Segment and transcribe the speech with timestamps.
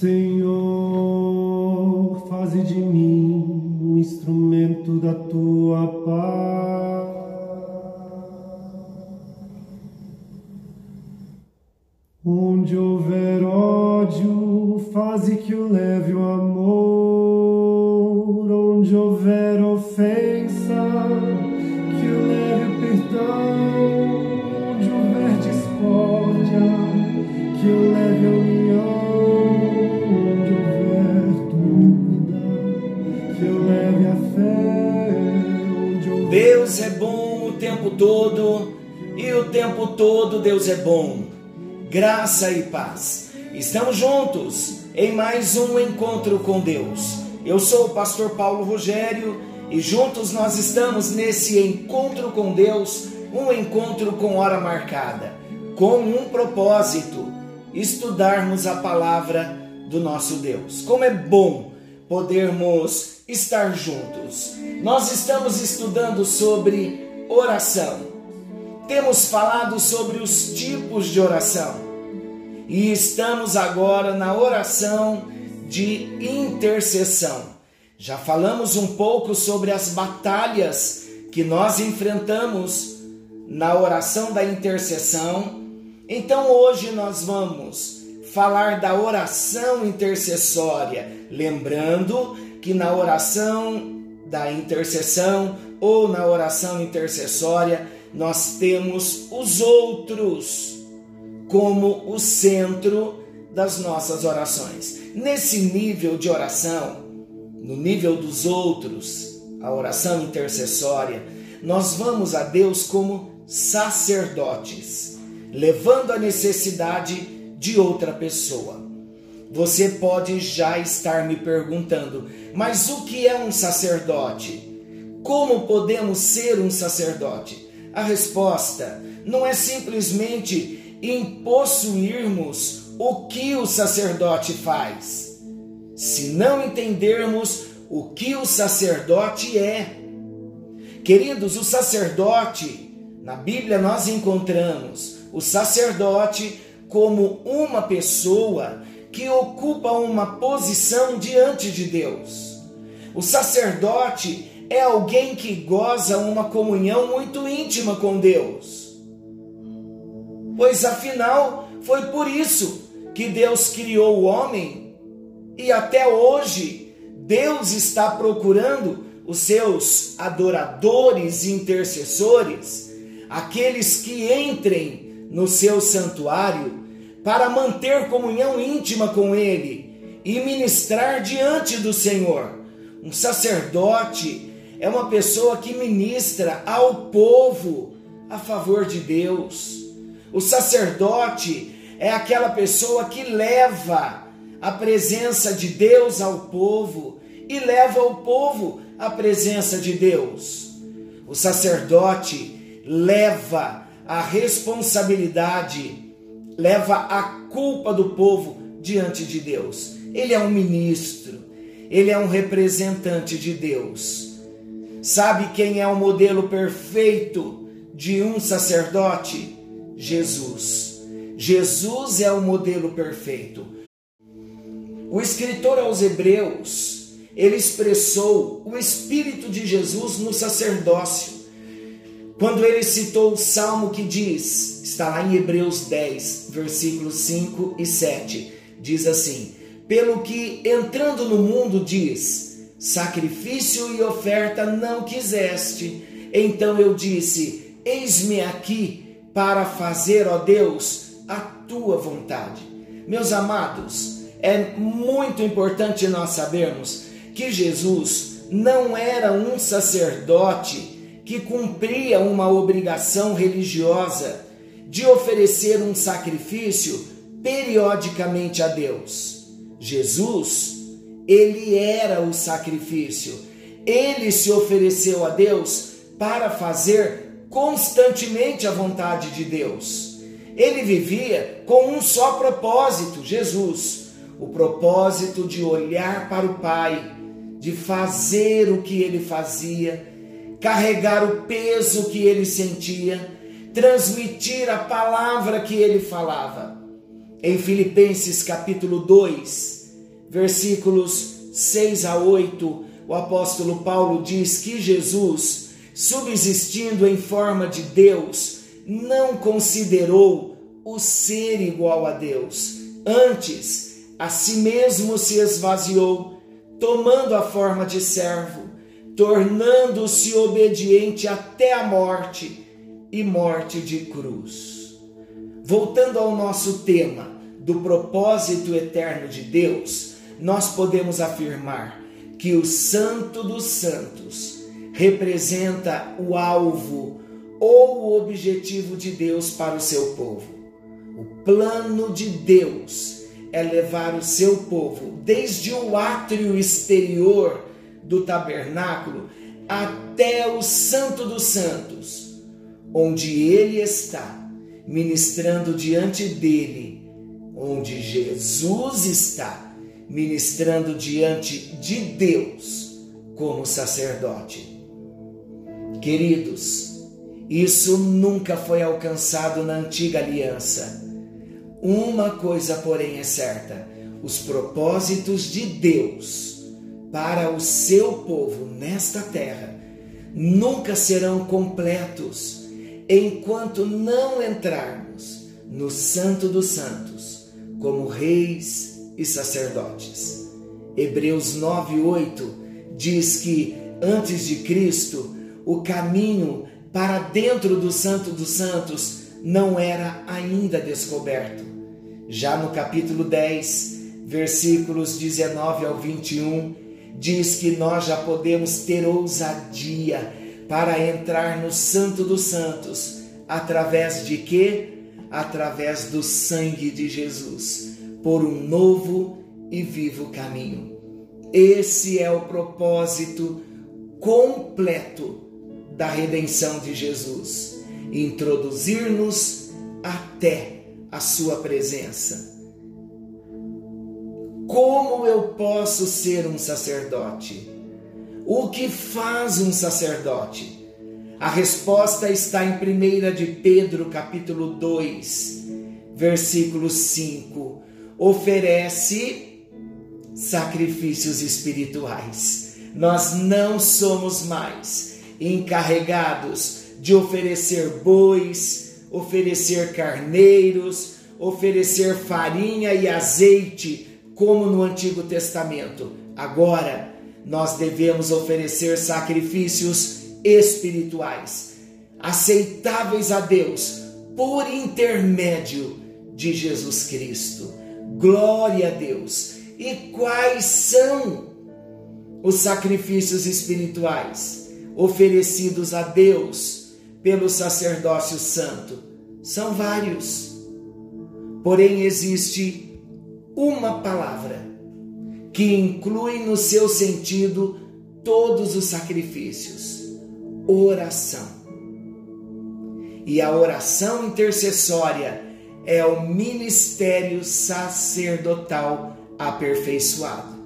[0.00, 0.46] Senhor,
[2.28, 6.47] faze de mim um instrumento da tua paz.
[37.98, 38.78] Todo
[39.16, 41.24] e o tempo todo Deus é bom.
[41.90, 43.30] Graça e paz.
[43.52, 47.18] Estamos juntos em mais um encontro com Deus.
[47.44, 53.52] Eu sou o pastor Paulo Rogério e juntos nós estamos nesse encontro com Deus, um
[53.52, 55.34] encontro com hora marcada,
[55.74, 57.26] com um propósito:
[57.74, 59.58] estudarmos a palavra
[59.90, 60.82] do nosso Deus.
[60.82, 61.72] Como é bom
[62.08, 64.54] podermos estar juntos.
[64.82, 68.00] Nós estamos estudando sobre oração.
[68.86, 71.88] Temos falado sobre os tipos de oração
[72.68, 75.24] e estamos agora na oração
[75.66, 77.56] de intercessão.
[77.96, 82.98] Já falamos um pouco sobre as batalhas que nós enfrentamos
[83.46, 85.62] na oração da intercessão.
[86.08, 93.97] Então hoje nós vamos falar da oração intercessória, lembrando que na oração
[94.28, 100.78] da intercessão ou na oração intercessória nós temos os outros
[101.48, 105.14] como o centro das nossas orações.
[105.14, 107.04] Nesse nível de oração,
[107.54, 111.22] no nível dos outros, a oração intercessória,
[111.62, 115.18] nós vamos a Deus como sacerdotes,
[115.52, 118.87] levando a necessidade de outra pessoa.
[119.50, 124.68] Você pode já estar me perguntando, mas o que é um sacerdote?
[125.22, 127.66] Como podemos ser um sacerdote?
[127.92, 135.40] A resposta não é simplesmente em possuirmos o que o sacerdote faz,
[135.96, 139.96] se não entendermos o que o sacerdote é.
[141.04, 148.82] Queridos, o sacerdote, na Bíblia nós encontramos o sacerdote como uma pessoa
[149.18, 152.56] que ocupa uma posição diante de Deus.
[153.12, 158.96] O sacerdote é alguém que goza uma comunhão muito íntima com Deus.
[160.56, 162.80] Pois afinal, foi por isso
[163.12, 164.94] que Deus criou o homem
[165.56, 172.92] e até hoje Deus está procurando os seus adoradores e intercessores,
[173.28, 176.86] aqueles que entrem no seu santuário
[177.28, 182.60] para manter comunhão íntima com Ele e ministrar diante do Senhor.
[183.04, 184.50] Um sacerdote
[184.80, 187.92] é uma pessoa que ministra ao povo
[188.30, 189.90] a favor de Deus.
[190.32, 194.26] O sacerdote é aquela pessoa que leva
[194.58, 200.70] a presença de Deus ao povo e leva o povo à presença de Deus.
[201.26, 206.07] O sacerdote leva a responsabilidade,
[206.58, 209.94] leva a culpa do povo diante de Deus.
[210.12, 211.38] Ele é um ministro,
[211.88, 214.40] ele é um representante de Deus.
[215.00, 219.56] Sabe quem é o modelo perfeito de um sacerdote?
[219.96, 221.00] Jesus.
[221.36, 223.64] Jesus é o modelo perfeito.
[225.10, 231.37] O escritor aos Hebreus, ele expressou o espírito de Jesus no sacerdócio.
[232.38, 237.84] Quando ele citou o salmo que diz, está lá em Hebreus 10, versículos 5 e
[237.84, 239.56] 7, diz assim:
[239.88, 248.40] Pelo que entrando no mundo diz, sacrifício e oferta não quiseste, então eu disse: Eis-me
[248.40, 252.62] aqui para fazer, ó Deus, a tua vontade.
[253.08, 260.97] Meus amados, é muito importante nós sabermos que Jesus não era um sacerdote
[261.28, 264.46] que cumpria uma obrigação religiosa
[264.88, 267.06] de oferecer um sacrifício
[267.42, 269.46] periodicamente a Deus.
[269.78, 270.74] Jesus,
[271.28, 273.34] ele era o sacrifício.
[273.84, 280.20] Ele se ofereceu a Deus para fazer constantemente a vontade de Deus.
[280.56, 287.14] Ele vivia com um só propósito, Jesus, o propósito de olhar para o Pai,
[287.58, 290.16] de fazer o que ele fazia,
[290.60, 293.38] carregar o peso que ele sentia,
[293.72, 296.76] transmitir a palavra que ele falava.
[297.42, 299.96] Em Filipenses capítulo 2,
[300.28, 308.58] versículos 6 a 8, o apóstolo Paulo diz que Jesus, subsistindo em forma de Deus,
[308.86, 312.76] não considerou o ser igual a Deus.
[313.06, 316.42] Antes, a si mesmo se esvaziou,
[316.80, 318.67] tomando a forma de servo,
[319.18, 322.64] tornando-se obediente até a morte
[323.10, 324.96] e morte de cruz.
[325.64, 327.28] Voltando ao nosso tema
[327.58, 332.00] do propósito eterno de Deus, nós podemos afirmar
[332.38, 334.60] que o Santo dos Santos
[334.92, 337.20] representa o alvo
[337.58, 340.46] ou o objetivo de Deus para o seu povo.
[341.18, 347.66] O plano de Deus é levar o seu povo desde o átrio exterior
[348.08, 349.28] do tabernáculo
[349.68, 352.42] até o Santo dos Santos,
[352.92, 354.50] onde ele está,
[354.86, 357.06] ministrando diante dele,
[357.54, 359.76] onde Jesus está
[360.08, 362.98] ministrando diante de Deus
[363.36, 364.82] como sacerdote.
[366.00, 367.06] Queridos,
[367.50, 371.06] isso nunca foi alcançado na antiga aliança.
[371.82, 373.86] Uma coisa, porém, é certa:
[374.22, 376.57] os propósitos de Deus
[377.12, 379.74] para o seu povo nesta terra
[380.34, 382.68] nunca serão completos
[383.08, 387.48] enquanto não entrarmos no Santo dos Santos
[387.80, 390.48] como reis e sacerdotes.
[390.96, 395.34] Hebreus 9:8 diz que antes de Cristo
[395.64, 401.64] o caminho para dentro do Santo dos Santos não era ainda descoberto.
[402.28, 406.87] Já no capítulo 10, versículos 19 ao 21,
[407.18, 410.32] diz que nós já podemos ter ousadia
[410.68, 414.90] para entrar no Santo dos Santos através de quê?
[415.30, 420.96] Através do sangue de Jesus por um novo e vivo caminho.
[421.52, 423.62] Esse é o propósito
[424.20, 425.40] completo
[425.96, 427.78] da redenção de Jesus
[428.12, 429.70] introduzir-nos
[430.02, 432.57] até a Sua presença.
[434.68, 437.70] Como eu posso ser um sacerdote?
[438.44, 440.86] O que faz um sacerdote?
[441.40, 445.64] A resposta está em 1 de Pedro, capítulo 2,
[446.14, 447.82] versículo 5
[448.18, 449.64] oferece
[450.34, 452.76] sacrifícios espirituais.
[452.94, 464.66] Nós não somos mais encarregados de oferecer bois, oferecer carneiros, oferecer farinha e azeite, como
[464.66, 466.12] no Antigo Testamento.
[466.36, 467.12] Agora,
[467.44, 471.78] nós devemos oferecer sacrifícios espirituais,
[472.20, 474.00] aceitáveis a Deus,
[474.36, 475.96] por intermédio
[476.36, 477.74] de Jesus Cristo.
[478.16, 479.56] Glória a Deus!
[479.76, 481.48] E quais são
[482.40, 486.92] os sacrifícios espirituais oferecidos a Deus
[487.24, 489.02] pelo sacerdócio santo?
[489.42, 490.56] São vários.
[491.64, 492.87] Porém, existe
[493.58, 494.64] uma palavra
[495.52, 497.76] que inclui no seu sentido
[498.22, 500.16] todos os sacrifícios:
[500.64, 501.58] oração.
[503.26, 505.42] E a oração intercessória
[505.84, 510.56] é o ministério sacerdotal aperfeiçoado.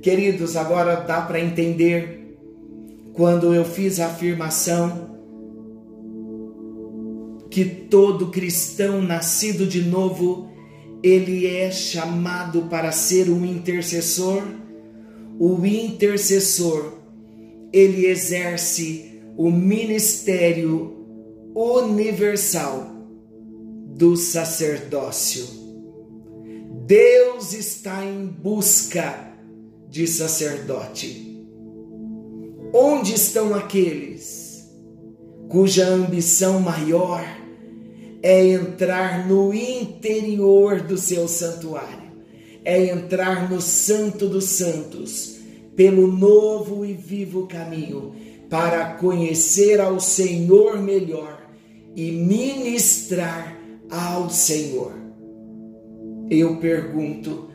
[0.00, 2.38] Queridos, agora dá para entender
[3.12, 5.17] quando eu fiz a afirmação
[7.50, 10.50] que todo cristão nascido de novo,
[11.02, 14.42] ele é chamado para ser um intercessor.
[15.38, 16.94] O intercessor,
[17.72, 20.96] ele exerce o ministério
[21.54, 22.86] universal
[23.96, 25.46] do sacerdócio.
[26.86, 29.32] Deus está em busca
[29.88, 31.46] de sacerdote.
[32.72, 34.48] Onde estão aqueles
[35.48, 37.37] cuja ambição maior
[38.22, 42.10] é entrar no interior do seu santuário,
[42.64, 45.36] é entrar no Santo dos Santos,
[45.76, 48.14] pelo novo e vivo caminho,
[48.50, 51.48] para conhecer ao Senhor melhor
[51.94, 53.56] e ministrar
[53.90, 54.92] ao Senhor.
[56.30, 57.48] Eu pergunto: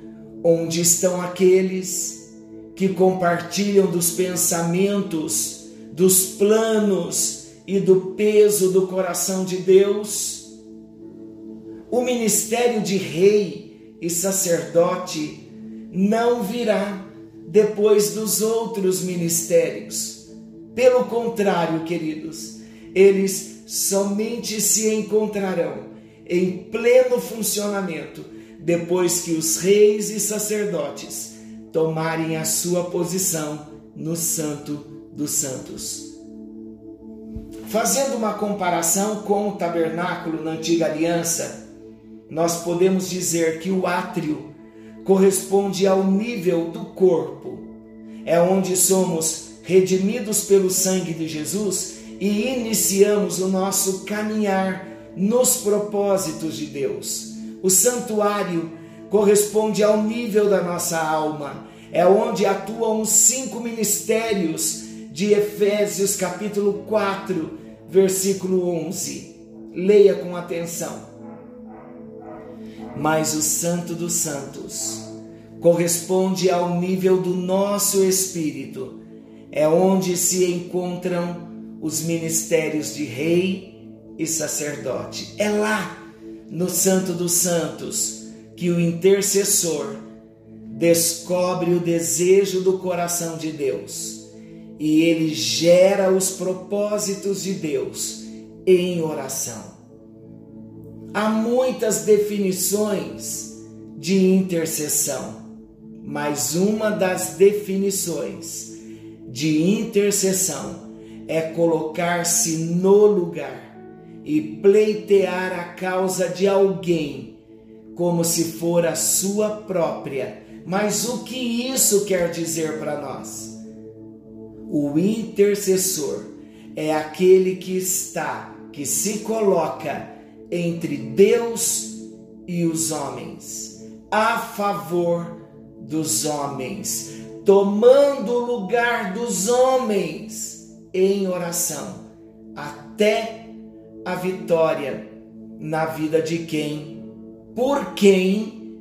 [0.43, 2.34] onde estão aqueles
[2.75, 10.42] que compartilham dos pensamentos, dos planos e do peso do coração de Deus?
[11.93, 15.47] O ministério de rei e sacerdote
[15.91, 17.05] não virá
[17.47, 20.27] depois dos outros ministérios.
[20.73, 22.62] Pelo contrário, queridos,
[22.95, 25.83] eles somente se encontrarão
[26.25, 28.25] em pleno funcionamento
[28.59, 31.33] depois que os reis e sacerdotes
[31.71, 34.83] tomarem a sua posição no Santo
[35.15, 36.12] dos Santos.
[37.67, 41.62] Fazendo uma comparação com o tabernáculo na antiga aliança,
[42.33, 44.55] nós podemos dizer que o átrio
[45.05, 47.59] corresponde ao nível do corpo.
[48.25, 54.83] É onde somos redimidos pelo sangue de Jesus e iniciamos o nosso caminhar
[55.15, 57.33] nos propósitos de Deus.
[57.61, 58.71] O santuário
[59.11, 66.83] corresponde ao nível da nossa alma, é onde atuam os cinco ministérios de Efésios capítulo
[66.87, 69.35] 4, versículo 11.
[69.75, 71.12] Leia com atenção.
[72.95, 75.01] Mas o Santo dos Santos
[75.59, 79.00] corresponde ao nível do nosso espírito,
[79.51, 81.47] é onde se encontram
[81.81, 85.33] os ministérios de rei e sacerdote.
[85.38, 85.97] É lá,
[86.50, 88.23] no Santo dos Santos,
[88.55, 89.95] que o intercessor
[90.69, 94.23] descobre o desejo do coração de Deus
[94.79, 98.23] e ele gera os propósitos de Deus
[98.65, 99.73] em oração.
[101.13, 103.62] Há muitas definições
[103.98, 105.43] de intercessão,
[106.03, 108.79] mas uma das definições
[109.29, 110.91] de intercessão
[111.27, 113.77] é colocar-se no lugar
[114.25, 117.38] e pleitear a causa de alguém
[117.93, 120.41] como se for a sua própria.
[120.65, 123.55] Mas o que isso quer dizer para nós?
[124.67, 126.25] O intercessor
[126.75, 130.12] é aquele que está, que se coloca
[130.55, 132.12] entre Deus
[132.48, 135.48] e os homens, a favor
[135.79, 137.12] dos homens,
[137.43, 142.12] tomando o lugar dos homens em oração,
[142.55, 143.50] até
[144.05, 145.12] a vitória
[145.60, 147.03] na vida de quem,
[147.55, 148.77] por quem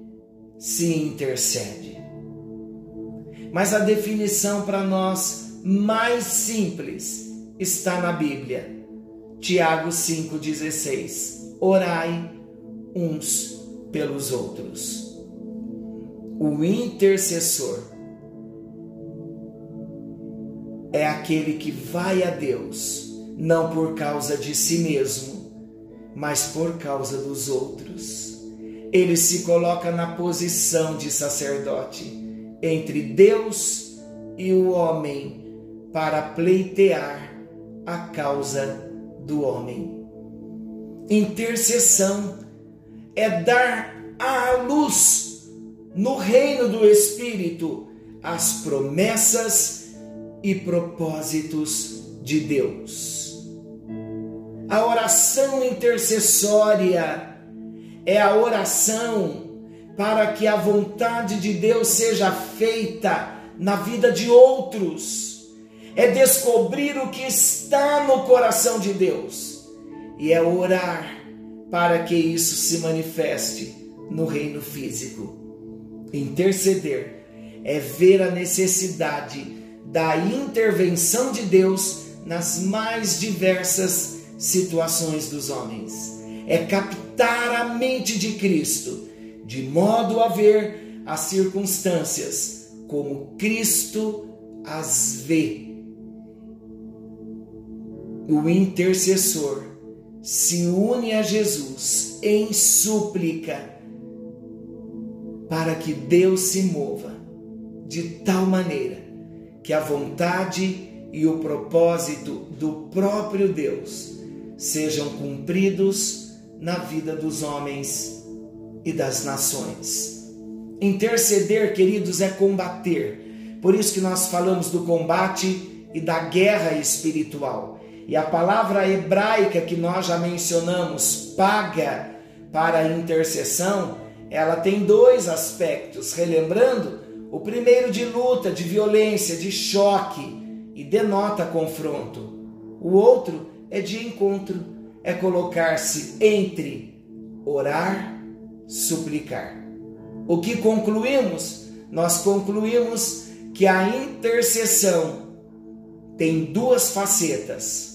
[0.58, 1.96] se intercede.
[3.50, 8.84] Mas a definição para nós mais simples está na Bíblia.
[9.40, 12.28] Tiago 5,16: Orai
[12.92, 13.56] uns
[13.92, 15.16] pelos outros.
[16.40, 17.78] O intercessor
[20.92, 25.52] é aquele que vai a Deus, não por causa de si mesmo,
[26.16, 28.42] mas por causa dos outros.
[28.92, 32.12] Ele se coloca na posição de sacerdote
[32.60, 34.00] entre Deus
[34.36, 35.54] e o homem
[35.92, 37.32] para pleitear
[37.86, 38.90] a causa
[39.24, 40.01] do homem.
[41.10, 42.38] Intercessão
[43.14, 45.50] é dar à luz
[45.94, 47.88] no reino do Espírito
[48.22, 49.94] as promessas
[50.42, 53.44] e propósitos de Deus.
[54.68, 57.36] A oração intercessória
[58.06, 59.50] é a oração
[59.96, 65.32] para que a vontade de Deus seja feita na vida de outros
[65.94, 69.51] é descobrir o que está no coração de Deus
[70.22, 71.18] e é orar
[71.68, 73.74] para que isso se manifeste
[74.08, 75.36] no reino físico.
[76.12, 77.24] Interceder
[77.64, 79.44] é ver a necessidade
[79.86, 85.92] da intervenção de Deus nas mais diversas situações dos homens.
[86.46, 89.08] É captar a mente de Cristo,
[89.44, 94.28] de modo a ver as circunstâncias como Cristo
[94.64, 95.66] as vê
[98.28, 99.71] o intercessor
[100.22, 103.58] se une a Jesus em súplica
[105.48, 107.12] para que Deus se mova
[107.88, 109.02] de tal maneira
[109.64, 114.18] que a vontade e o propósito do próprio Deus
[114.56, 118.24] sejam cumpridos na vida dos homens
[118.84, 120.32] e das nações.
[120.80, 123.58] Interceder, queridos, é combater.
[123.60, 127.81] Por isso que nós falamos do combate e da guerra espiritual.
[128.06, 132.10] E a palavra hebraica que nós já mencionamos, paga
[132.52, 133.96] para intercessão,
[134.30, 140.42] ela tem dois aspectos, relembrando, o primeiro de luta, de violência, de choque
[140.74, 142.40] e denota confronto.
[142.80, 144.60] O outro é de encontro,
[145.02, 147.02] é colocar-se entre
[147.44, 148.18] orar,
[148.66, 149.56] suplicar.
[150.26, 151.68] O que concluímos?
[151.90, 155.28] Nós concluímos que a intercessão
[156.16, 157.91] tem duas facetas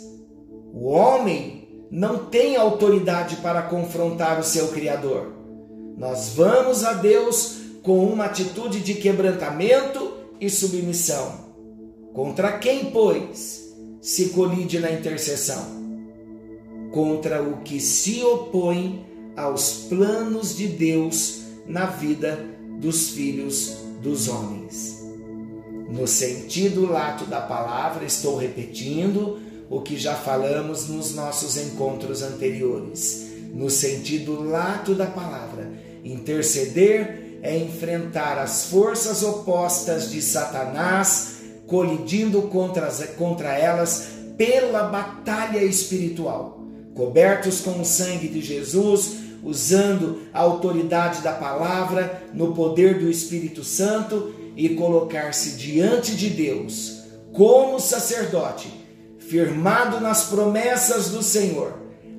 [0.79, 5.33] o homem não tem autoridade para confrontar o seu Criador.
[5.97, 11.47] Nós vamos a Deus com uma atitude de quebrantamento e submissão.
[12.13, 15.65] Contra quem, pois, se colide na intercessão?
[16.91, 19.03] Contra o que se opõe
[19.35, 22.37] aos planos de Deus na vida
[22.79, 25.03] dos filhos dos homens.
[25.89, 33.27] No sentido lato da palavra, estou repetindo o que já falamos nos nossos encontros anteriores.
[33.53, 35.71] No sentido lato da palavra,
[36.03, 46.61] interceder é enfrentar as forças opostas de Satanás, colidindo contra, contra elas pela batalha espiritual.
[46.93, 53.63] Cobertos com o sangue de Jesus, usando a autoridade da palavra, no poder do Espírito
[53.63, 56.97] Santo e colocar-se diante de Deus
[57.31, 58.67] como sacerdote,
[59.29, 61.73] firmado nas promessas do Senhor,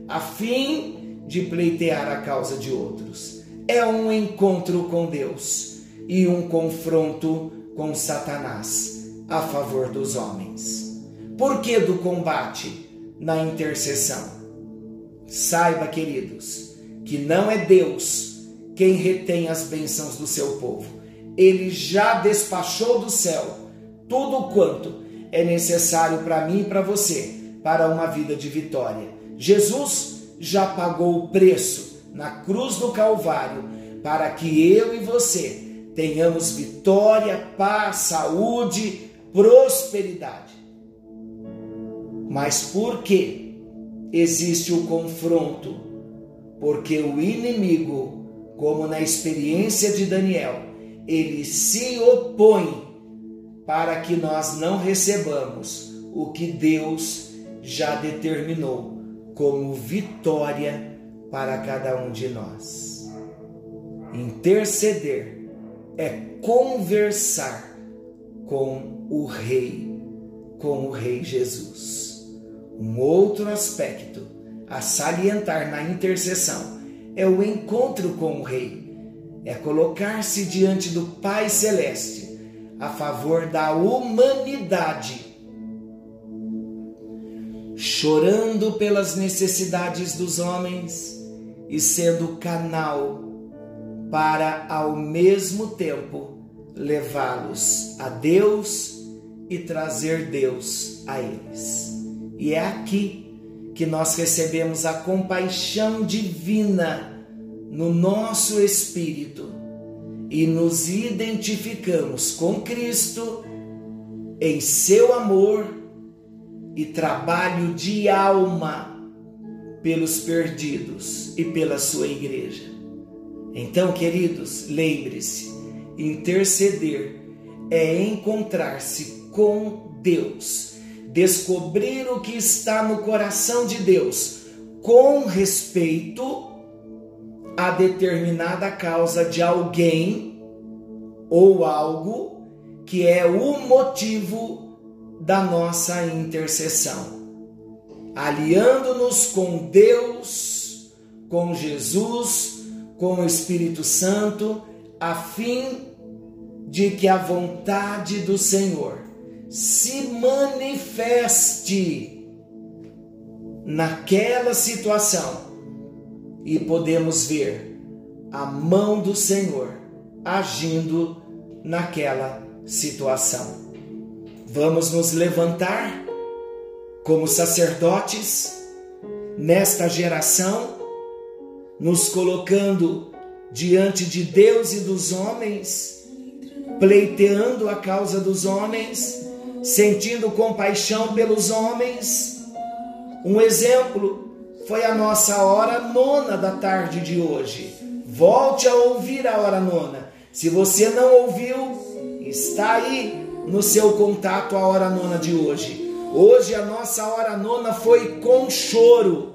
[0.06, 3.42] a fim de pleitear a causa de outros.
[3.66, 11.02] É um encontro com Deus e um confronto com Satanás a favor dos homens.
[11.36, 12.88] Por que do combate
[13.18, 14.38] na intercessão?
[15.26, 16.74] Saiba, queridos,
[17.04, 20.86] que não é Deus quem retém as bênçãos do seu povo.
[21.36, 23.58] Ele já despachou do céu
[24.08, 29.08] tudo quanto é necessário para mim e para você para uma vida de vitória.
[29.36, 33.64] Jesus já pagou o preço na cruz do Calvário
[34.02, 40.54] para que eu e você tenhamos vitória, paz, saúde, prosperidade.
[42.30, 43.60] Mas por que
[44.12, 45.88] existe o confronto
[46.60, 50.60] porque o inimigo, como na experiência de Daniel,
[51.06, 52.87] ele se opõe
[53.68, 58.98] para que nós não recebamos o que Deus já determinou
[59.34, 60.98] como vitória
[61.30, 63.12] para cada um de nós.
[64.14, 65.50] Interceder
[65.98, 66.08] é
[66.40, 67.76] conversar
[68.46, 70.00] com o Rei,
[70.58, 72.26] com o Rei Jesus.
[72.80, 74.22] Um outro aspecto
[74.66, 76.80] a salientar na intercessão
[77.14, 78.96] é o encontro com o Rei,
[79.44, 82.27] é colocar-se diante do Pai Celeste
[82.80, 85.36] a favor da humanidade,
[87.76, 91.16] chorando pelas necessidades dos homens
[91.68, 93.24] e sendo canal
[94.10, 96.38] para, ao mesmo tempo,
[96.74, 98.96] levá-los a Deus
[99.50, 101.92] e trazer Deus a eles.
[102.38, 103.28] E é aqui
[103.74, 107.26] que nós recebemos a compaixão divina
[107.70, 109.57] no nosso espírito
[110.30, 113.44] e nos identificamos com Cristo
[114.40, 115.66] em seu amor
[116.76, 118.96] e trabalho de alma
[119.82, 122.64] pelos perdidos e pela sua igreja.
[123.54, 125.50] Então, queridos, lembre-se:
[125.96, 127.20] interceder
[127.70, 130.78] é encontrar-se com Deus
[131.12, 134.42] descobrir o que está no coração de Deus
[134.82, 136.48] com respeito
[137.58, 140.40] a determinada causa de alguém
[141.28, 142.46] ou algo
[142.86, 144.78] que é o motivo
[145.20, 147.18] da nossa intercessão.
[148.14, 150.92] Aliando-nos com Deus,
[151.28, 152.60] com Jesus,
[152.96, 154.62] com o Espírito Santo,
[155.00, 155.88] a fim
[156.68, 159.00] de que a vontade do Senhor
[159.50, 162.24] se manifeste
[163.66, 165.47] naquela situação
[166.44, 167.78] e podemos ver
[168.30, 169.72] a mão do Senhor
[170.24, 171.16] agindo
[171.64, 173.68] naquela situação.
[174.46, 176.04] Vamos nos levantar
[177.04, 178.68] como sacerdotes
[179.36, 180.76] nesta geração,
[181.78, 183.12] nos colocando
[183.52, 186.08] diante de Deus e dos homens,
[186.78, 189.28] pleiteando a causa dos homens
[189.62, 192.42] sentindo compaixão pelos homens.
[193.24, 194.27] Um exemplo
[194.68, 197.74] foi a nossa hora nona da tarde de hoje.
[198.04, 200.12] Volte a ouvir a hora nona.
[200.30, 205.90] Se você não ouviu, está aí no seu contato a hora nona de hoje.
[206.12, 209.32] Hoje a nossa hora nona foi com choro,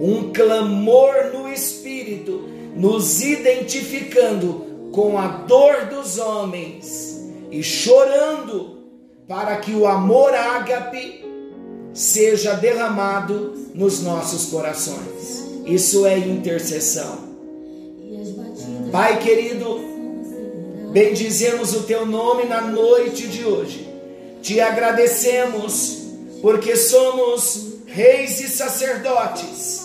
[0.00, 8.78] um clamor no espírito, nos identificando com a dor dos homens e chorando
[9.28, 11.33] para que o amor ágape
[11.94, 15.44] seja derramado nos nossos corações.
[15.64, 17.32] Isso é intercessão.
[18.90, 19.80] Pai querido,
[20.92, 23.88] bendizemos o teu nome na noite de hoje.
[24.42, 26.02] Te agradecemos
[26.42, 29.84] porque somos reis e sacerdotes.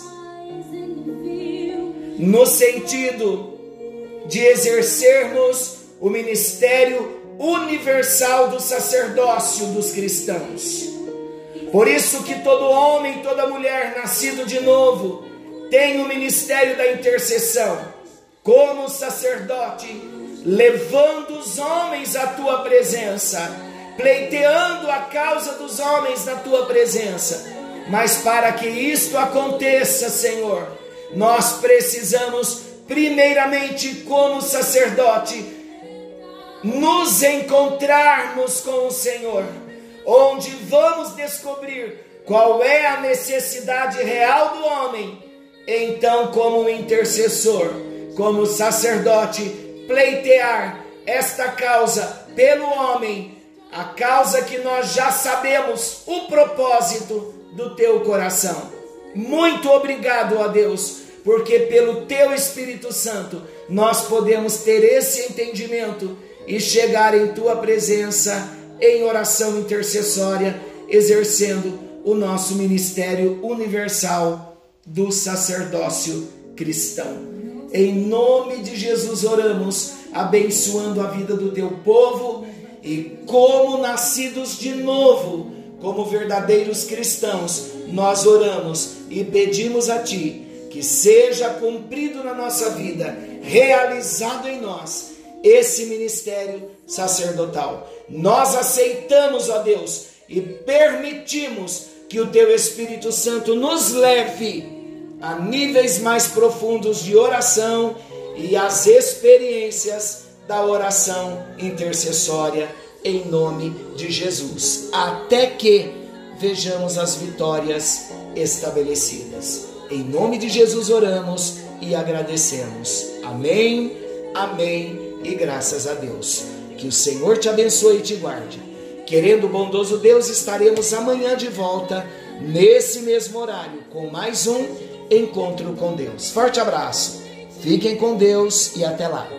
[2.17, 3.58] No sentido
[4.28, 10.99] de exercermos o ministério universal do sacerdócio dos cristãos.
[11.72, 15.24] Por isso que todo homem, toda mulher nascido de novo
[15.70, 18.00] tem o ministério da intercessão.
[18.42, 19.88] como sacerdote,
[20.44, 23.40] levando os homens à tua presença,
[23.96, 27.46] pleiteando a causa dos homens na tua presença.
[27.90, 30.68] Mas para que isto aconteça, Senhor,
[31.14, 35.44] nós precisamos, primeiramente, como sacerdote,
[36.64, 39.44] nos encontrarmos com o Senhor,
[40.10, 45.24] onde vamos descobrir qual é a necessidade real do homem.
[45.67, 47.72] Então, como intercessor,
[48.15, 49.43] como sacerdote,
[49.88, 53.38] pleitear esta causa pelo homem,
[53.72, 58.72] a causa que nós já sabemos o propósito do teu coração.
[59.13, 66.17] Muito obrigado, ó Deus, porque pelo teu Espírito Santo nós podemos ter esse entendimento
[66.48, 76.28] e chegar em tua presença em oração intercessória, exercendo o nosso ministério universal do sacerdócio
[76.56, 77.30] cristão.
[77.72, 82.46] Em nome de Jesus oramos, abençoando a vida do teu povo
[82.84, 90.84] e como nascidos de novo, como verdadeiros cristãos, nós oramos e pedimos a ti que
[90.84, 95.12] seja cumprido na nossa vida, realizado em nós
[95.44, 97.89] esse ministério sacerdotal.
[98.10, 104.65] Nós aceitamos, ó Deus, e permitimos que o teu Espírito Santo nos leve
[105.22, 107.95] a níveis mais profundos de oração
[108.36, 112.69] e as experiências da oração intercessória
[113.04, 115.91] em nome de Jesus, até que
[116.39, 119.67] vejamos as vitórias estabelecidas.
[119.89, 123.08] Em nome de Jesus oramos e agradecemos.
[123.24, 123.98] Amém,
[124.34, 126.59] amém e graças a Deus.
[126.80, 128.58] Que o Senhor te abençoe e te guarde.
[129.06, 132.08] Querendo o bondoso Deus, estaremos amanhã de volta,
[132.39, 134.65] nesse mesmo horário, com mais um
[135.12, 136.30] encontro com Deus.
[136.32, 137.22] Forte abraço,
[137.60, 139.38] fiquem com Deus e até lá.